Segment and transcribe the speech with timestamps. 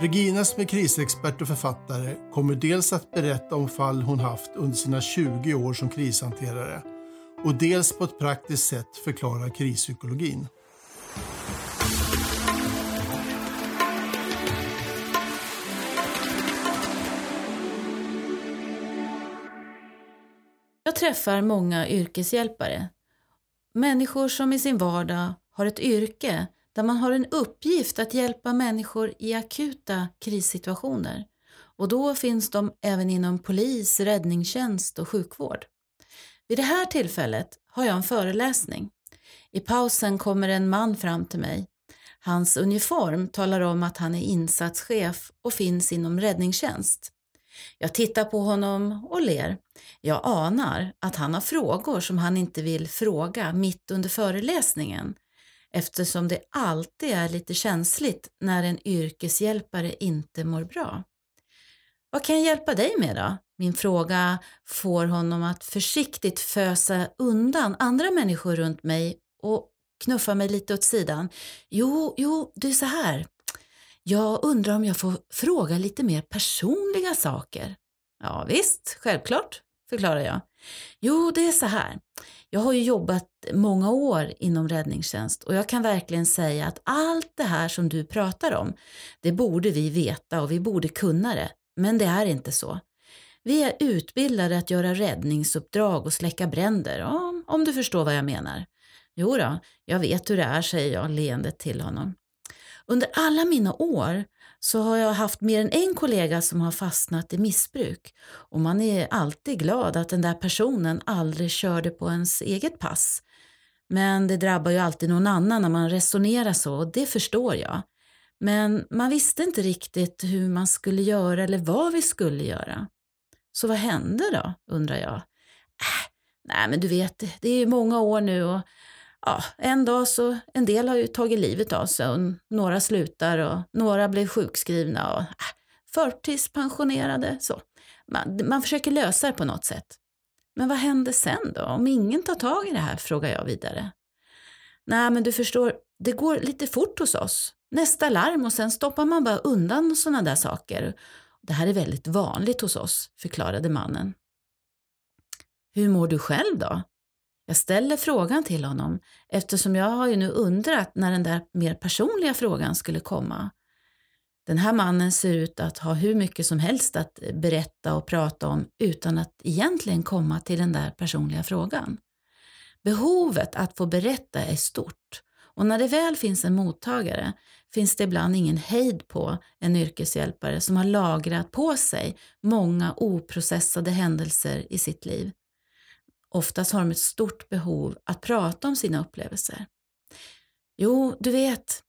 [0.00, 4.76] Regina som är krisexpert och författare kommer dels att berätta om fall hon haft under
[4.76, 6.82] sina 20 år som krishanterare
[7.44, 10.48] och dels på ett praktiskt sätt förklara krispsykologin.
[20.84, 22.88] Jag träffar många yrkeshjälpare.
[23.74, 28.52] Människor som i sin vardag har ett yrke där man har en uppgift att hjälpa
[28.52, 31.24] människor i akuta krissituationer.
[31.76, 35.64] Och då finns de även inom polis, räddningstjänst och sjukvård.
[36.48, 38.90] Vid det här tillfället har jag en föreläsning.
[39.52, 41.66] I pausen kommer en man fram till mig.
[42.20, 47.12] Hans uniform talar om att han är insatschef och finns inom räddningstjänst.
[47.78, 49.58] Jag tittar på honom och ler.
[50.00, 55.14] Jag anar att han har frågor som han inte vill fråga mitt under föreläsningen
[55.76, 61.02] eftersom det alltid är lite känsligt när en yrkeshjälpare inte mår bra.
[62.10, 63.36] Vad kan jag hjälpa dig med då?
[63.58, 69.68] Min fråga får honom att försiktigt fösa undan andra människor runt mig och
[70.04, 71.28] knuffa mig lite åt sidan.
[71.70, 73.26] Jo, jo, det är så här.
[74.02, 77.76] Jag undrar om jag får fråga lite mer personliga saker.
[78.22, 80.40] Ja, visst, självklart, förklarar jag.
[81.00, 81.98] Jo, det är så här.
[82.50, 87.32] Jag har ju jobbat många år inom räddningstjänst och jag kan verkligen säga att allt
[87.36, 88.72] det här som du pratar om,
[89.20, 91.50] det borde vi veta och vi borde kunna det.
[91.76, 92.80] Men det är inte så.
[93.42, 98.24] Vi är utbildade att göra räddningsuppdrag och släcka bränder, om, om du förstår vad jag
[98.24, 98.66] menar.
[99.14, 102.14] Jo då, jag vet hur det är, säger jag leendet till honom.
[102.86, 104.24] Under alla mina år
[104.66, 108.80] så har jag haft mer än en kollega som har fastnat i missbruk och man
[108.80, 113.22] är alltid glad att den där personen aldrig körde på ens eget pass.
[113.88, 117.82] Men det drabbar ju alltid någon annan när man resonerar så och det förstår jag.
[118.40, 122.86] Men man visste inte riktigt hur man skulle göra eller vad vi skulle göra.
[123.52, 125.14] Så vad hände då, undrar jag.
[125.14, 126.06] Äh,
[126.44, 128.60] nej men du vet, det är ju många år nu och
[129.26, 132.18] ja, en dag så, en del har ju tagit livet av sig och
[132.50, 135.26] några slutar och några blir sjukskrivna och äh,
[135.94, 137.36] förtidspensionerade.
[137.40, 137.60] Så.
[138.12, 139.86] Man, man försöker lösa det på något sätt.
[140.56, 143.92] Men vad händer sen då, om ingen tar tag i det här, frågar jag vidare.
[144.86, 147.52] Nej, men du förstår, det går lite fort hos oss.
[147.70, 150.94] Nästa larm och sen stoppar man bara undan sådana där saker.
[151.42, 154.14] Det här är väldigt vanligt hos oss, förklarade mannen.
[155.74, 156.82] Hur mår du själv då?
[157.46, 161.74] Jag ställer frågan till honom eftersom jag har ju nu undrat när den där mer
[161.74, 163.50] personliga frågan skulle komma.
[164.46, 168.48] Den här mannen ser ut att ha hur mycket som helst att berätta och prata
[168.48, 171.98] om utan att egentligen komma till den där personliga frågan.
[172.84, 175.22] Behovet att få berätta är stort
[175.56, 177.32] och när det väl finns en mottagare
[177.74, 183.90] finns det ibland ingen hejd på en yrkeshjälpare som har lagrat på sig många oprocessade
[183.90, 185.32] händelser i sitt liv.
[186.34, 189.66] Oftast har de ett stort behov att prata om sina upplevelser.
[190.76, 191.82] Jo, du vet,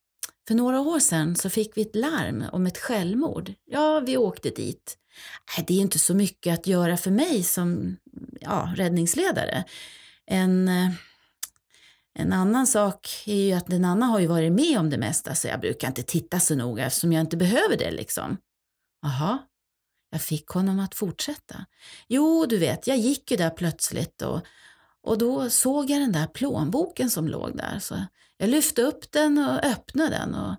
[0.47, 3.53] för några år sedan så fick vi ett larm om ett självmord.
[3.65, 4.97] Ja, vi åkte dit.
[5.57, 7.97] Äh, det är inte så mycket att göra för mig som
[8.41, 9.63] ja, räddningsledare.
[10.25, 10.91] En, eh,
[12.19, 15.35] en annan sak är ju att den andra har ju varit med om det mesta
[15.35, 18.37] så jag brukar inte titta så noga eftersom jag inte behöver det liksom.
[19.01, 19.37] Jaha,
[20.09, 21.65] jag fick honom att fortsätta.
[22.07, 24.41] Jo, du vet, jag gick ju där plötsligt och,
[25.03, 27.79] och då såg jag den där plånboken som låg där.
[27.79, 27.95] Så
[28.37, 30.35] jag lyfte upp den och öppnade den.
[30.35, 30.55] Och,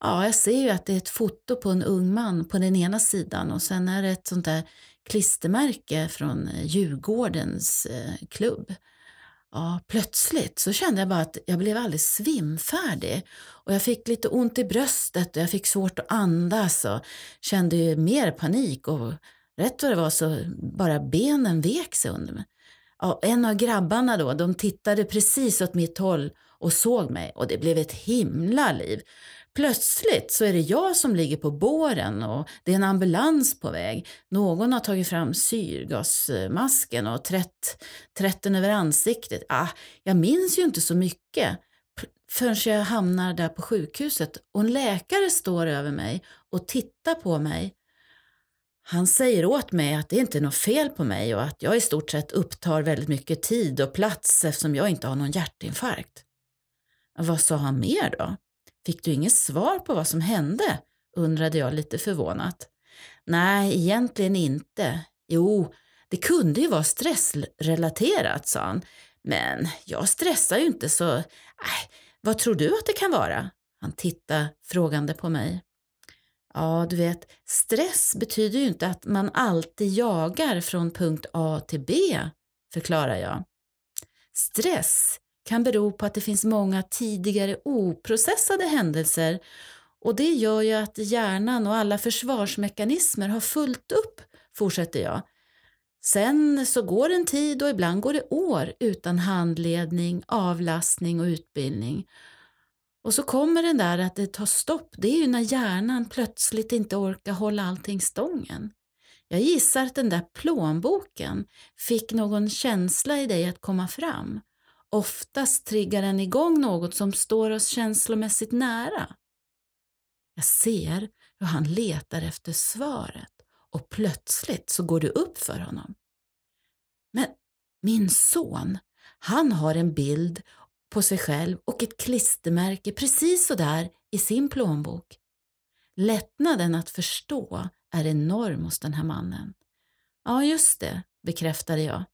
[0.00, 2.76] ja, jag ser ju att det är ett foto på en ung man på den
[2.76, 4.62] ena sidan och sen är det ett sånt där
[5.08, 8.74] klistermärke från eh, Djurgårdens eh, klubb.
[9.52, 13.26] Ja, plötsligt så kände jag bara att jag blev alldeles svimfärdig
[13.64, 17.00] och jag fick lite ont i bröstet och jag fick svårt att andas och
[17.40, 19.12] kände ju mer panik och
[19.58, 22.44] rätt vad det var så bara benen vek sig under mig.
[22.98, 27.46] Ja, en av grabbarna då, de tittade precis åt mitt håll och såg mig och
[27.46, 29.00] det blev ett himla liv.
[29.54, 33.70] Plötsligt så är det jag som ligger på båren och det är en ambulans på
[33.70, 34.08] väg.
[34.30, 37.84] Någon har tagit fram syrgasmasken och trätt,
[38.18, 39.42] trätt den över ansiktet.
[39.48, 39.68] Ah,
[40.02, 41.58] jag minns ju inte så mycket
[42.30, 47.38] förrän jag hamnar där på sjukhuset och en läkare står över mig och tittar på
[47.38, 47.74] mig.
[48.82, 51.76] Han säger åt mig att det inte är något fel på mig och att jag
[51.76, 56.25] i stort sett upptar väldigt mycket tid och plats eftersom jag inte har någon hjärtinfarkt.
[57.18, 58.36] Vad sa han mer då?
[58.86, 60.78] Fick du inget svar på vad som hände?
[61.16, 62.68] undrade jag lite förvånat.
[63.26, 65.00] Nej, egentligen inte.
[65.28, 65.74] Jo,
[66.08, 68.82] det kunde ju vara stressrelaterat, sa han.
[69.22, 71.16] Men jag stressar ju inte så...
[71.16, 71.24] Äh,
[72.20, 73.50] vad tror du att det kan vara?
[73.80, 75.62] Han tittade frågande på mig.
[76.54, 81.80] Ja, du vet, stress betyder ju inte att man alltid jagar från punkt A till
[81.80, 82.20] B,
[82.72, 83.44] förklarar jag.
[84.34, 89.38] Stress kan bero på att det finns många tidigare oprocessade händelser
[90.00, 94.20] och det gör ju att hjärnan och alla försvarsmekanismer har fullt upp,
[94.56, 95.22] fortsätter jag.
[96.04, 102.06] Sen så går en tid och ibland går det år utan handledning, avlastning och utbildning.
[103.04, 106.72] Och så kommer den där att det tar stopp, det är ju när hjärnan plötsligt
[106.72, 108.70] inte orkar hålla allting stången.
[109.28, 111.44] Jag gissar att den där plånboken
[111.78, 114.40] fick någon känsla i dig att komma fram.
[114.90, 119.16] Oftast triggar den igång något som står oss känslomässigt nära.
[120.34, 123.32] Jag ser hur han letar efter svaret
[123.70, 125.94] och plötsligt så går det upp för honom.
[127.12, 127.26] Men
[127.82, 128.78] min son,
[129.18, 130.42] han har en bild
[130.90, 135.18] på sig själv och ett klistermärke precis så där i sin plånbok.
[135.96, 139.54] Lättnaden att förstå är enorm hos den här mannen.
[140.24, 142.04] Ja, just det, bekräftade jag.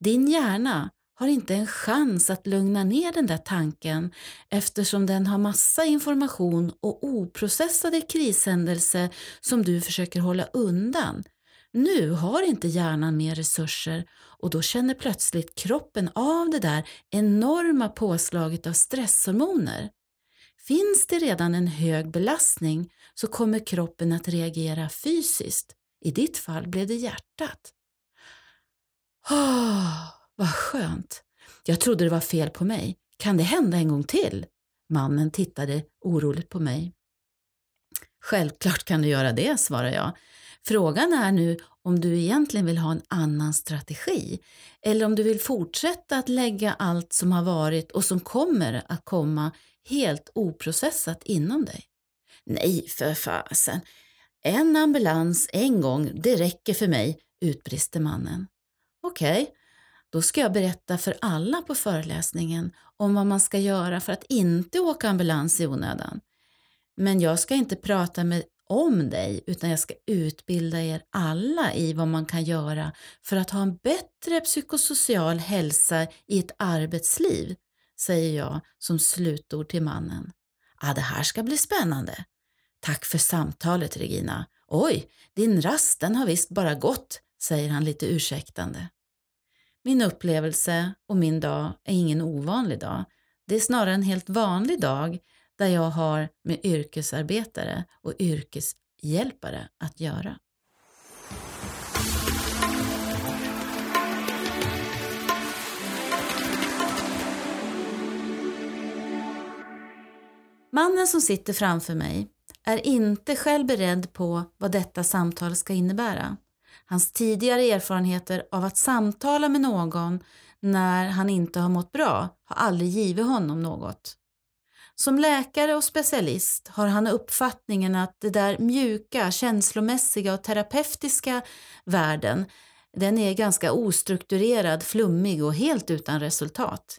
[0.00, 4.12] Din hjärna har inte en chans att lugna ner den där tanken
[4.48, 11.24] eftersom den har massa information och oprocessade krishändelser som du försöker hålla undan.
[11.72, 14.04] Nu har inte hjärnan mer resurser
[14.38, 19.90] och då känner plötsligt kroppen av det där enorma påslaget av stresshormoner.
[20.66, 25.76] Finns det redan en hög belastning så kommer kroppen att reagera fysiskt.
[26.04, 27.72] I ditt fall blev det hjärtat.
[29.30, 30.21] Oh.
[30.42, 31.22] Vad skönt.
[31.64, 32.96] Jag trodde det var fel på mig.
[33.16, 34.46] Kan det hända en gång till?
[34.88, 36.92] Mannen tittade oroligt på mig.
[38.24, 40.16] Självklart kan du göra det, svarar jag.
[40.66, 44.40] Frågan är nu om du egentligen vill ha en annan strategi
[44.86, 49.04] eller om du vill fortsätta att lägga allt som har varit och som kommer att
[49.04, 49.50] komma
[49.88, 51.84] helt oprocessat inom dig.
[52.44, 53.80] Nej, för fasen.
[54.44, 58.46] En ambulans en gång, det räcker för mig, utbrister mannen.
[59.02, 59.54] Okej, okay,
[60.12, 64.24] då ska jag berätta för alla på föreläsningen om vad man ska göra för att
[64.28, 66.20] inte åka ambulans i onödan.
[66.96, 71.92] Men jag ska inte prata med om dig utan jag ska utbilda er alla i
[71.92, 72.92] vad man kan göra
[73.24, 77.56] för att ha en bättre psykosocial hälsa i ett arbetsliv,
[78.00, 80.32] säger jag som slutord till mannen.
[80.82, 82.24] Ja, det här ska bli spännande.
[82.80, 84.46] Tack för samtalet Regina.
[84.68, 88.88] Oj, din rast den har visst bara gått, säger han lite ursäktande.
[89.84, 93.04] Min upplevelse och min dag är ingen ovanlig dag.
[93.46, 95.18] Det är snarare en helt vanlig dag
[95.58, 100.38] där jag har med yrkesarbetare och yrkeshjälpare att göra.
[110.72, 112.28] Mannen som sitter framför mig
[112.66, 116.36] är inte själv beredd på vad detta samtal ska innebära.
[116.92, 120.20] Hans tidigare erfarenheter av att samtala med någon
[120.60, 124.16] när han inte har mått bra har aldrig givit honom något.
[124.94, 131.42] Som läkare och specialist har han uppfattningen att det där mjuka, känslomässiga och terapeutiska
[131.84, 132.44] världen,
[132.96, 136.98] den är ganska ostrukturerad, flummig och helt utan resultat.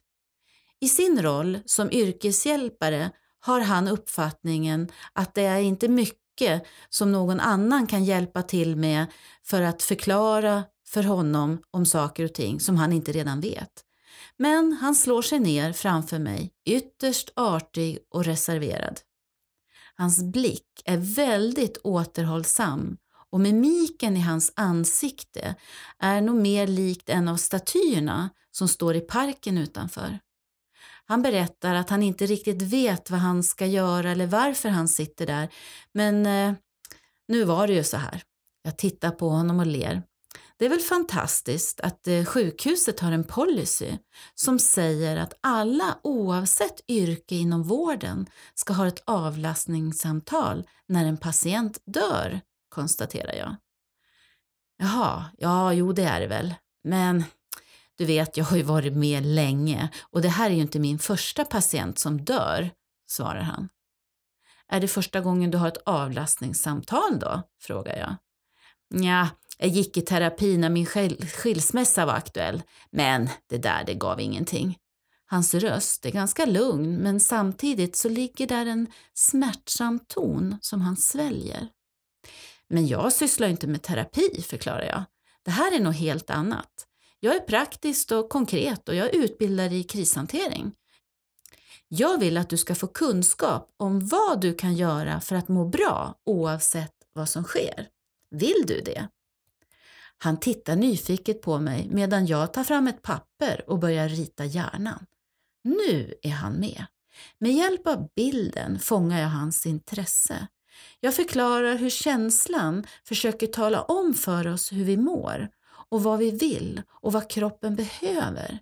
[0.80, 7.12] I sin roll som yrkeshjälpare har han uppfattningen att det är inte mycket mycket som
[7.12, 9.06] någon annan kan hjälpa till med
[9.44, 13.84] för att förklara för honom om saker och ting som han inte redan vet.
[14.38, 19.00] Men han slår sig ner framför mig, ytterst artig och reserverad.
[19.96, 22.98] Hans blick är väldigt återhållsam
[23.32, 25.56] och mimiken i hans ansikte
[26.00, 30.20] är nog mer likt en av statyerna som står i parken utanför.
[31.06, 35.26] Han berättar att han inte riktigt vet vad han ska göra eller varför han sitter
[35.26, 35.50] där.
[35.94, 36.54] Men eh,
[37.28, 38.24] nu var det ju så här.
[38.62, 40.04] Jag tittar på honom och ler.
[40.58, 43.98] Det är väl fantastiskt att eh, sjukhuset har en policy
[44.36, 51.80] som säger att alla oavsett yrke inom vården ska ha ett avlastningssamtal när en patient
[51.86, 53.56] dör, konstaterar jag.
[54.78, 56.56] Jaha, ja, jo det är det väl.
[56.84, 57.24] Men
[57.98, 61.00] du vet, jag har ju varit med länge och det här är ju inte min
[61.00, 62.72] första patient som dör,
[63.08, 63.70] svarar han.
[64.68, 67.42] Är det första gången du har ett avlastningssamtal då?
[67.62, 68.16] frågar jag.
[69.04, 74.22] Ja, jag gick i terapi när min skilsmässa var aktuell, men det där det gav
[74.22, 74.78] ingenting.
[75.26, 80.98] Hans röst är ganska lugn men samtidigt så ligger där en smärtsam ton som han
[80.98, 81.68] sväljer.
[82.68, 85.04] Men jag sysslar inte med terapi, förklarar jag.
[85.44, 86.88] Det här är något helt annat.
[87.26, 90.72] Jag är praktisk och konkret och jag utbildar i krishantering.
[91.88, 95.66] Jag vill att du ska få kunskap om vad du kan göra för att må
[95.66, 97.88] bra oavsett vad som sker.
[98.32, 99.08] Vill du det?
[100.18, 105.06] Han tittar nyfiket på mig medan jag tar fram ett papper och börjar rita hjärnan.
[105.64, 106.86] Nu är han med.
[107.38, 110.48] Med hjälp av bilden fångar jag hans intresse.
[111.00, 115.50] Jag förklarar hur känslan försöker tala om för oss hur vi mår
[115.94, 118.60] och vad vi vill och vad kroppen behöver.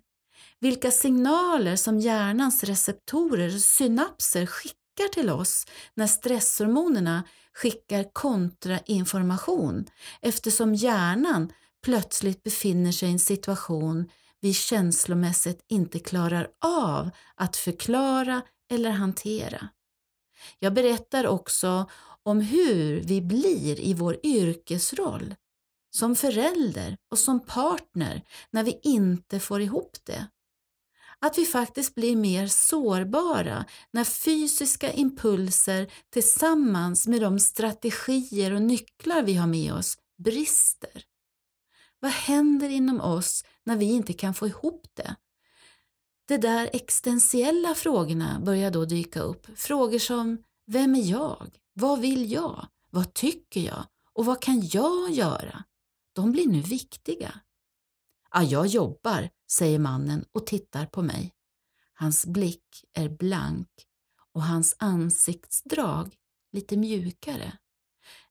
[0.60, 7.24] Vilka signaler som hjärnans receptorer och synapser skickar till oss när stresshormonerna
[7.54, 9.86] skickar kontrainformation
[10.20, 11.52] eftersom hjärnan
[11.84, 14.10] plötsligt befinner sig i en situation
[14.40, 19.68] vi känslomässigt inte klarar av att förklara eller hantera.
[20.58, 21.90] Jag berättar också
[22.22, 25.34] om hur vi blir i vår yrkesroll,
[25.94, 30.26] som förälder och som partner när vi inte får ihop det.
[31.18, 39.22] Att vi faktiskt blir mer sårbara när fysiska impulser tillsammans med de strategier och nycklar
[39.22, 41.04] vi har med oss brister.
[42.00, 45.16] Vad händer inom oss när vi inte kan få ihop det?
[46.28, 49.46] De där existentiella frågorna börjar då dyka upp.
[49.56, 51.50] Frågor som Vem är jag?
[51.72, 52.66] Vad vill jag?
[52.90, 53.84] Vad tycker jag?
[54.12, 55.64] Och vad kan jag göra?
[56.12, 57.40] De blir nu viktiga.
[58.30, 61.32] Ja, jag jobbar, säger mannen och tittar på mig.
[61.94, 63.68] Hans blick är blank
[64.32, 66.16] och hans ansiktsdrag
[66.52, 67.52] lite mjukare.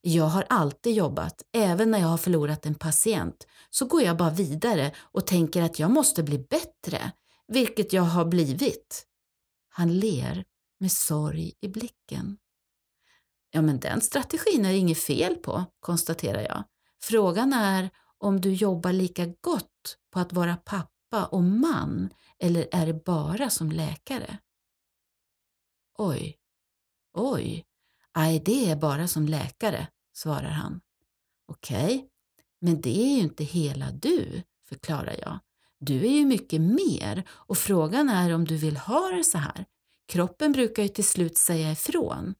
[0.02, 4.30] Jag har alltid jobbat, även när jag har förlorat en patient, så går jag bara
[4.30, 7.12] vidare och tänker att jag måste bli bättre,
[7.48, 9.06] vilket jag har blivit.
[9.70, 10.46] Han ler
[10.80, 12.38] med sorg i blicken.
[13.52, 16.64] Ja, men den strategin är inget fel på, konstaterar jag.
[17.04, 22.86] Frågan är om du jobbar lika gott på att vara pappa och man eller är
[22.86, 24.38] det bara som läkare?
[25.98, 26.38] Oj,
[27.14, 27.66] oj,
[28.12, 30.82] aj det är bara som läkare, svarar han.
[31.48, 32.08] Okej, okay,
[32.62, 35.40] men det är ju inte hela du, förklarar jag.
[35.80, 39.66] Du är ju mycket mer och frågan är om du vill ha det så här.
[40.08, 42.36] Kroppen brukar ju till slut säga ifrån.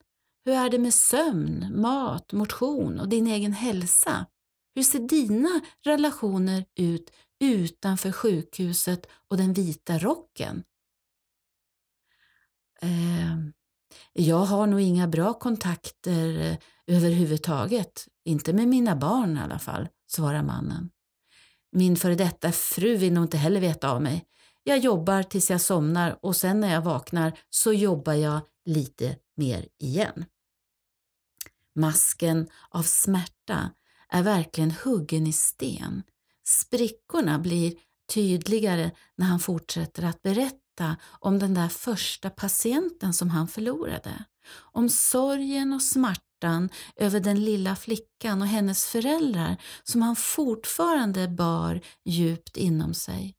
[0.46, 4.26] Hur är det med sömn, mat, motion och din egen hälsa?
[4.76, 10.64] Hur ser dina relationer ut utanför sjukhuset och den vita rocken?
[12.82, 13.38] Eh,
[14.14, 18.08] jag har nog inga bra kontakter eh, överhuvudtaget.
[18.26, 20.90] Inte med mina barn i alla fall, svarar mannen.
[21.72, 24.26] Min före detta fru vill nog inte heller veta av mig.
[24.64, 29.68] Jag jobbar tills jag somnar och sen när jag vaknar så jobbar jag lite mer
[29.80, 30.26] igen.
[31.76, 33.70] Masken av smärta
[34.12, 36.04] är verkligen huggen i sten.
[36.44, 37.74] Sprickorna blir
[38.14, 44.24] tydligare när han fortsätter att berätta om den där första patienten som han förlorade.
[44.58, 51.82] Om sorgen och smärtan över den lilla flickan och hennes föräldrar som han fortfarande bar
[52.06, 53.36] djupt inom sig.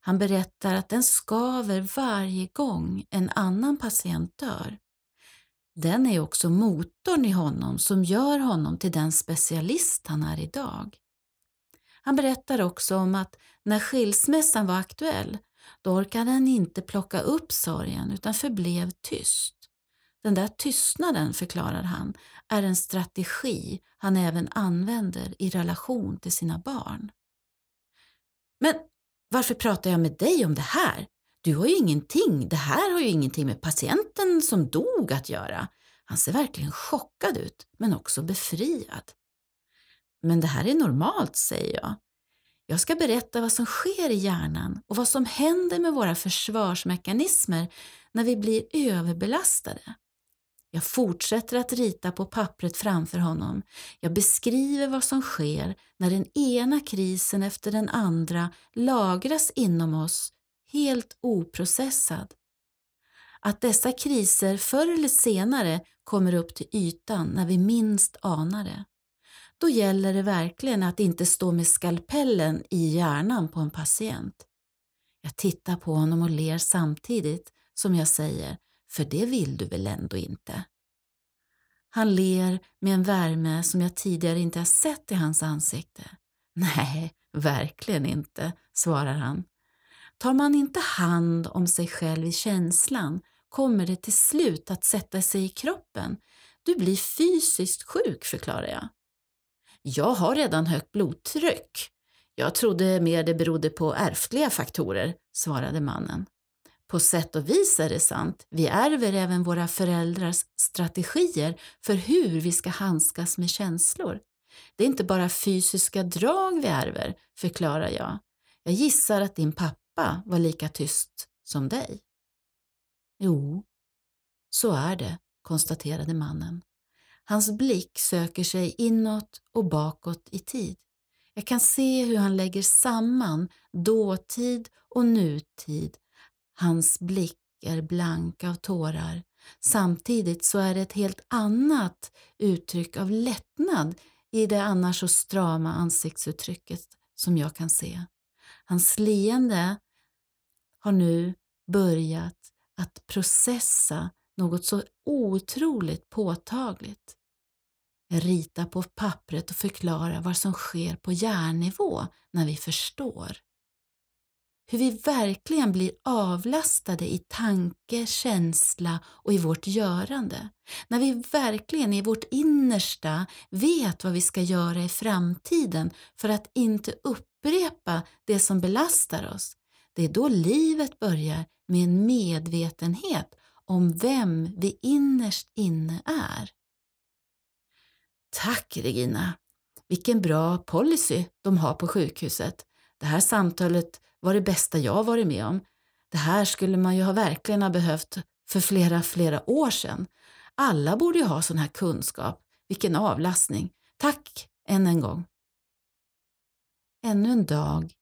[0.00, 4.78] Han berättar att den skaver varje gång en annan patient dör.
[5.78, 10.96] Den är också motorn i honom som gör honom till den specialist han är idag.
[12.02, 15.38] Han berättar också om att när skilsmässan var aktuell
[15.82, 19.54] då orkade han inte plocka upp sorgen utan förblev tyst.
[20.22, 22.14] Den där tystnaden, förklarar han,
[22.48, 27.10] är en strategi han även använder i relation till sina barn.
[28.60, 28.74] Men
[29.28, 31.06] varför pratar jag med dig om det här?
[31.46, 35.68] Du har ju ingenting, det här har ju ingenting med patienten som dog att göra.
[36.04, 39.12] Han ser verkligen chockad ut, men också befriad.
[40.22, 41.94] Men det här är normalt, säger jag.
[42.66, 47.68] Jag ska berätta vad som sker i hjärnan och vad som händer med våra försvarsmekanismer
[48.12, 49.94] när vi blir överbelastade.
[50.70, 53.62] Jag fortsätter att rita på pappret framför honom.
[54.00, 60.32] Jag beskriver vad som sker när den ena krisen efter den andra lagras inom oss
[60.72, 62.34] helt oprocessad.
[63.40, 68.84] Att dessa kriser förr eller senare kommer upp till ytan när vi minst anar det.
[69.58, 74.46] Då gäller det verkligen att inte stå med skalpellen i hjärnan på en patient.
[75.20, 78.56] Jag tittar på honom och ler samtidigt som jag säger,
[78.90, 80.64] för det vill du väl ändå inte?
[81.88, 86.10] Han ler med en värme som jag tidigare inte har sett i hans ansikte.
[86.54, 89.44] Nej, verkligen inte, svarar han.
[90.18, 95.22] Tar man inte hand om sig själv i känslan kommer det till slut att sätta
[95.22, 96.16] sig i kroppen.
[96.62, 98.88] Du blir fysiskt sjuk, förklarar jag.
[99.82, 101.90] Jag har redan högt blodtryck.
[102.34, 106.26] Jag trodde mer det berodde på ärftliga faktorer, svarade mannen.
[106.88, 108.46] På sätt och vis är det sant.
[108.50, 114.20] Vi ärver även våra föräldrars strategier för hur vi ska handskas med känslor.
[114.76, 118.18] Det är inte bara fysiska drag vi ärver, förklarar jag.
[118.62, 119.85] Jag gissar att din pappa
[120.26, 122.00] var lika tyst som dig.
[123.18, 123.64] Jo,
[124.50, 126.62] så är det, konstaterade mannen.
[127.24, 130.76] Hans blick söker sig inåt och bakåt i tid.
[131.34, 135.96] Jag kan se hur han lägger samman dåtid och nutid.
[136.54, 139.22] Hans blick är blank av tårar.
[139.60, 143.94] Samtidigt så är det ett helt annat uttryck av lättnad
[144.30, 146.80] i det annars så strama ansiktsuttrycket
[147.14, 148.00] som jag kan se.
[148.64, 149.76] Hans leende
[150.86, 151.34] har nu
[151.72, 152.38] börjat
[152.80, 157.16] att processa något så otroligt påtagligt.
[158.08, 163.36] Jag ritar på pappret och förklarar vad som sker på hjärnnivå när vi förstår.
[164.70, 170.48] Hur vi verkligen blir avlastade i tanke, känsla och i vårt görande.
[170.88, 175.90] När vi verkligen i vårt innersta vet vad vi ska göra i framtiden
[176.20, 179.56] för att inte upprepa det som belastar oss.
[179.96, 183.34] Det är då livet börjar med en medvetenhet
[183.64, 186.50] om vem vi innerst inne är.
[188.30, 189.32] Tack Regina!
[189.88, 192.66] Vilken bra policy de har på sjukhuset.
[192.98, 195.60] Det här samtalet var det bästa jag varit med om.
[196.08, 200.06] Det här skulle man ju ha verkligen ha behövt för flera, flera år sedan.
[200.54, 202.42] Alla borde ju ha sån här kunskap.
[202.68, 203.70] Vilken avlastning.
[203.96, 205.24] Tack än en gång.
[207.04, 207.94] Ännu en dag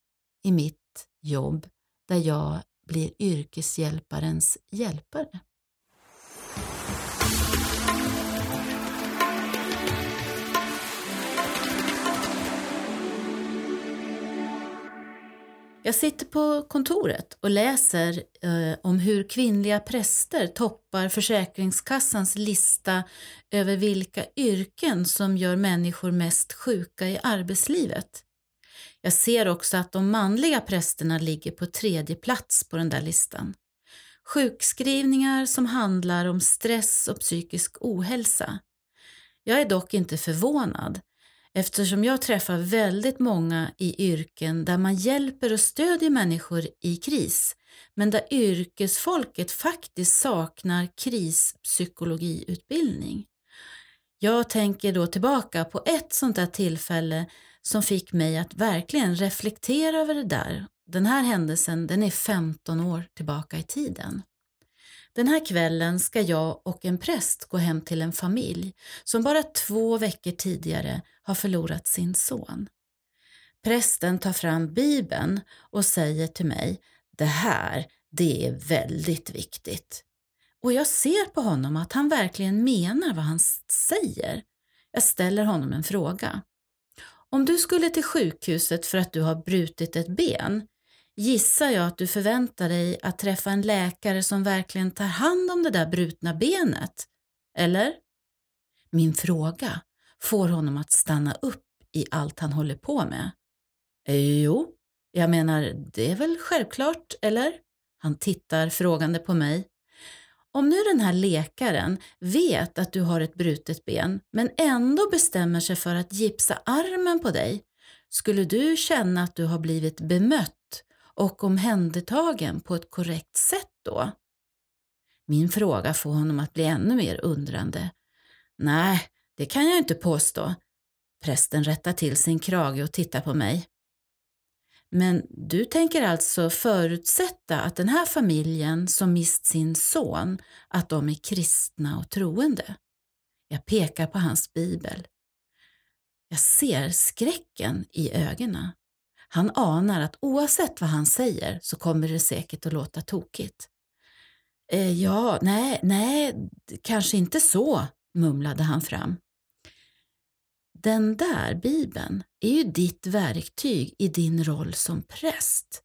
[0.42, 1.66] i mitt jobb
[2.08, 5.40] där jag blir yrkeshjälparens hjälpare.
[15.86, 23.02] Jag sitter på kontoret och läser eh, om hur kvinnliga präster toppar Försäkringskassans lista
[23.50, 28.24] över vilka yrken som gör människor mest sjuka i arbetslivet.
[29.04, 33.54] Jag ser också att de manliga prästerna ligger på tredje plats på den där listan.
[34.26, 38.58] Sjukskrivningar som handlar om stress och psykisk ohälsa.
[39.42, 41.00] Jag är dock inte förvånad
[41.54, 47.56] eftersom jag träffar väldigt många i yrken där man hjälper och stödjer människor i kris
[47.94, 53.26] men där yrkesfolket faktiskt saknar krispsykologiutbildning.
[54.18, 57.26] Jag tänker då tillbaka på ett sånt där tillfälle
[57.66, 60.66] som fick mig att verkligen reflektera över det där.
[60.86, 64.22] Den här händelsen den är 15 år tillbaka i tiden.
[65.12, 68.74] Den här kvällen ska jag och en präst gå hem till en familj
[69.04, 72.68] som bara två veckor tidigare har förlorat sin son.
[73.62, 76.80] Prästen tar fram Bibeln och säger till mig,
[77.16, 80.04] det här, det är väldigt viktigt.
[80.62, 83.38] Och jag ser på honom att han verkligen menar vad han
[83.72, 84.42] säger.
[84.92, 86.42] Jag ställer honom en fråga.
[87.34, 90.66] Om du skulle till sjukhuset för att du har brutit ett ben,
[91.16, 95.62] gissar jag att du förväntar dig att träffa en läkare som verkligen tar hand om
[95.62, 97.04] det där brutna benet.
[97.58, 97.94] Eller?
[98.90, 99.80] Min fråga
[100.22, 103.30] får honom att stanna upp i allt han håller på med.
[104.42, 104.72] Jo,
[105.10, 107.52] jag menar, det är väl självklart, eller?
[107.98, 109.68] Han tittar frågande på mig.
[110.56, 115.60] Om nu den här läkaren vet att du har ett brutet ben men ändå bestämmer
[115.60, 117.62] sig för att gipsa armen på dig,
[118.08, 124.10] skulle du känna att du har blivit bemött och omhändertagen på ett korrekt sätt då?
[125.26, 127.90] Min fråga får honom att bli ännu mer undrande.
[128.58, 130.54] Nej, det kan jag inte påstå.
[131.24, 133.66] Prästen rättar till sin krage och tittar på mig.
[134.96, 141.08] Men du tänker alltså förutsätta att den här familjen som mist sin son, att de
[141.08, 142.76] är kristna och troende?
[143.48, 145.06] Jag pekar på hans bibel.
[146.28, 148.68] Jag ser skräcken i ögonen.
[149.28, 153.68] Han anar att oavsett vad han säger så kommer det säkert att låta tokigt.
[154.72, 156.34] Eh, ja, nej, nej,
[156.82, 159.16] kanske inte så, mumlade han fram.
[160.84, 165.82] Den där bibeln är ju ditt verktyg i din roll som präst.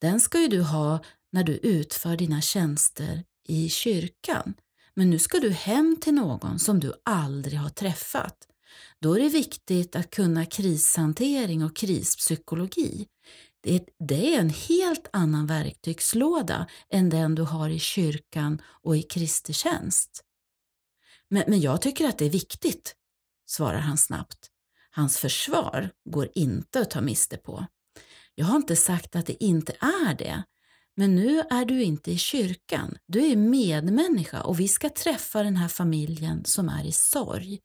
[0.00, 4.54] Den ska ju du ha när du utför dina tjänster i kyrkan.
[4.94, 8.36] Men nu ska du hem till någon som du aldrig har träffat.
[9.00, 13.06] Då är det viktigt att kunna krishantering och krispsykologi.
[13.98, 19.52] Det är en helt annan verktygslåda än den du har i kyrkan och i Kristi
[19.52, 20.24] tjänst.
[21.30, 22.94] Men, men jag tycker att det är viktigt,
[23.50, 24.50] svarar han snabbt.
[24.90, 27.66] Hans försvar går inte att ta miste på.
[28.34, 30.42] Jag har inte sagt att det inte är det,
[30.96, 32.98] men nu är du inte i kyrkan.
[33.06, 37.58] Du är medmänniska och vi ska träffa den här familjen som är i sorg.